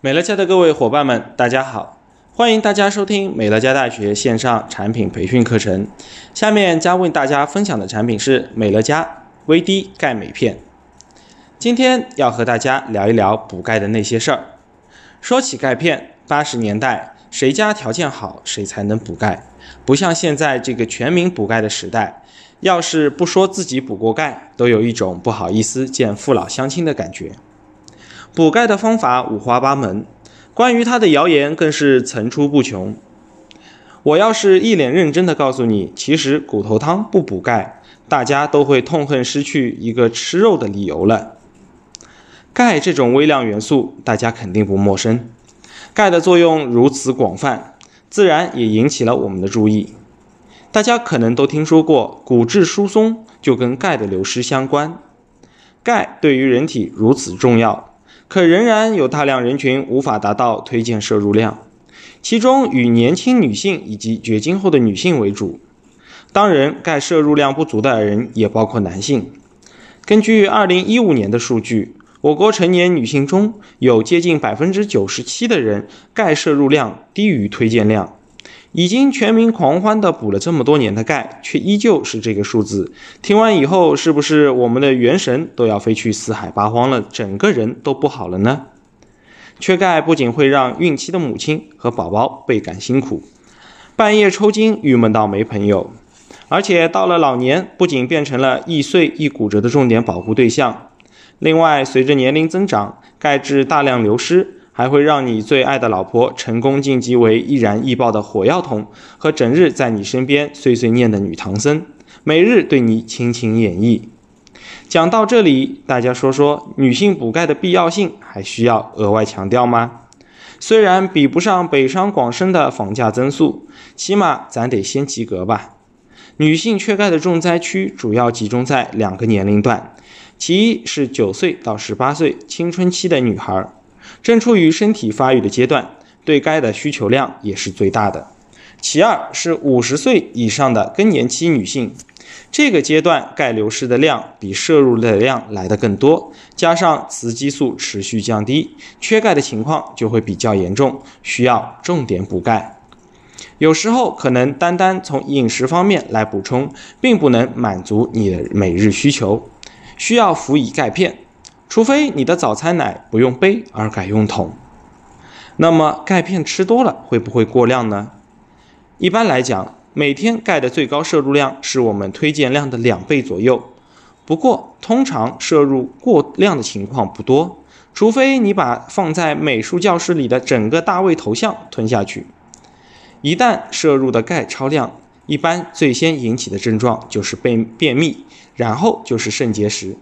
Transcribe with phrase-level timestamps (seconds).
[0.00, 1.98] 美乐家的各位伙伴们，大家好！
[2.32, 5.88] 欢迎大家收听美乐家大学线上产品培训课程。
[6.32, 10.60] 下面将为大家分享的产品是美乐家 VD 钙镁片。
[11.58, 14.44] 今天要和大家聊一聊补钙的那些事儿。
[15.20, 19.48] 说起钙片，八十年代谁家条件好，谁才能补钙，
[19.84, 22.22] 不像现在这个全民补钙的时代，
[22.60, 27.32] 要是不说自己补过钙，都有一种不好意思见父老乡亲的感觉。
[28.38, 30.06] 补钙的方法五花八门，
[30.54, 32.94] 关于它的谣言更是层出不穷。
[34.04, 41.32] 我要是一脸认真的告诉你，其实骨头汤不补钙，大家都会痛恨失去一个吃肉的理由了。
[42.52, 45.28] 钙这种微量元素，大家肯定不陌生。
[45.92, 47.74] 钙的作用如此广泛，
[48.08, 49.94] 自然也引起了我们的注意。
[50.70, 54.96] 大家可能都听说过，骨质疏松就跟钙的流失相关。
[55.82, 57.87] 钙对于人体如此重要。
[58.28, 61.66] 可仍然有大量人群无法达到推荐摄入量，
[62.20, 65.58] 其中以年轻女性以及绝经后的女性为主。
[66.30, 69.32] 当然，钙摄入量不足的人也包括男性。
[70.04, 78.17] 根据2015年的数据，我国成年女性中有接近百分之九十七的人钙摄入量低于推荐量。
[78.72, 82.92] 已经全民狂欢的补了这么多年的钙，却依旧是这个数字。
[83.22, 88.66] 听完以后，是不是我们的元神都要飞去四海八荒了，整个人都不好了呢？
[89.58, 93.22] 缺钙不仅会让孕期的母亲和宝宝倍感辛苦，
[93.96, 95.90] 半夜抽筋郁闷到没朋友，
[96.48, 100.90] 而且到了老年，不仅变成了易碎易骨折的重点保护对象。
[101.40, 104.57] 另外，随着年龄增长，钙质大量流失。
[104.78, 111.82] 还会让你最爱的老婆成功晋级为易燃易爆的火药桶，和整日在你身边碎碎念的女唐僧，
[112.22, 114.02] 每日对你亲情演绎。
[114.88, 120.02] 讲到这里，大家说说女性补钙的必要性，还需要额外强调吗？
[120.60, 125.70] 虽然比不上北上广深的房价增速，起码咱得先及格吧。
[126.36, 129.96] 女性缺钙的重灾区主要集中在两个年龄段，
[130.38, 133.68] 其一是九岁到十八岁青春期的女孩。
[134.22, 135.90] 正处于身体发育的阶段，
[136.24, 138.28] 对钙的需求量也是最大的。
[138.80, 141.92] 其二是五十岁以上的更年期女性，
[142.52, 148.70] 这个阶段钙流失的量比摄入的量来得更多，加上雌激素持续降低，
[149.00, 152.76] 缺钙的情况就会比较严重，需要重点补钙。
[153.58, 159.48] 有时候可能单单从饮食方面来补充，并不能满足你的每日需求，
[159.96, 161.18] 需要辅以钙片。
[161.68, 164.52] 除非你的早餐奶不用杯而改用桶，
[165.56, 168.10] 那么钙片吃多了会不会过量呢？
[168.96, 173.62] 一般来讲，每天钙的最高摄入量是我们推荐量的两倍左右。
[174.24, 177.62] 不过，通常摄入过量的情况不多，
[177.92, 182.26] 除非你把放在美术教室里的整个大卫头像吞下去。
[183.20, 184.92] 一旦摄入的钙超量，
[185.26, 188.24] 一般最先引起的症状就是便便秘，
[188.56, 189.96] 然后就是肾结石。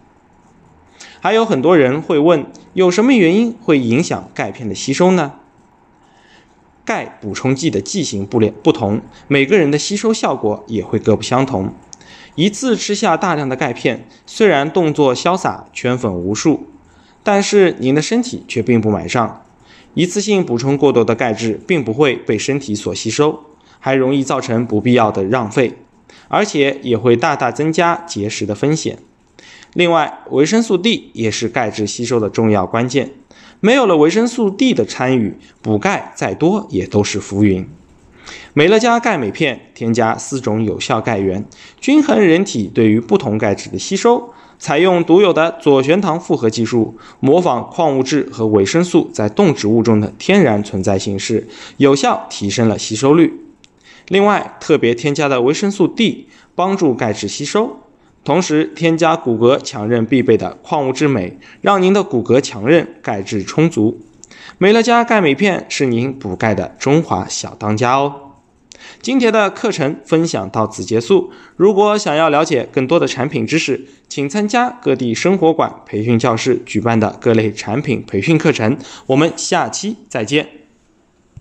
[1.27, 5.33] 还有很多人会问，有什么原因会影响钙片的吸收呢？
[6.85, 11.75] 钙补充剂的剂型不连不同，每个人的吸收效果也会各不相同。
[12.37, 16.69] 一次吃下大量的钙片，虽然动作潇洒，圈粉无数，
[17.25, 19.43] 但是您的身体却并不买账。
[19.95, 23.41] 一次性补充过多的钙质，并不会被身体所吸收，
[23.81, 25.73] 还容易造成不必要的浪费，
[26.29, 29.01] 而且也会大大增加结石的风险。
[29.77, 33.11] 另外，维生素 D 也是钙质吸收的重要关键。
[33.61, 37.69] 没有了维生素 D 的参与，补钙再多也都是浮云。
[38.55, 41.45] 美乐家钙镁片添加四种有效钙源，
[41.79, 44.33] 均衡人体对于不同钙质的吸收。
[44.59, 53.43] 采用独有的左旋糖复合技术，模仿矿物质和维生素在动植物中的天然存在形式，有效提升了吸收率。
[54.09, 57.77] 另外，特别添加的维生素 D 帮助钙质吸收。
[58.27, 64.03] 同时添加骨骼强韧必备的矿物质镁，让您的骨骼强韧，钙质充足。
[64.59, 68.33] 美乐家钙镁片是您补钙的中华小当家哦。
[69.01, 71.31] 今天的课程分享到此结束。
[71.55, 78.77] 如果想要了解更多的产品知识，请参加各地生活馆培训教室举办的各类产品培训课程。
[79.07, 80.66] 我们下期再见。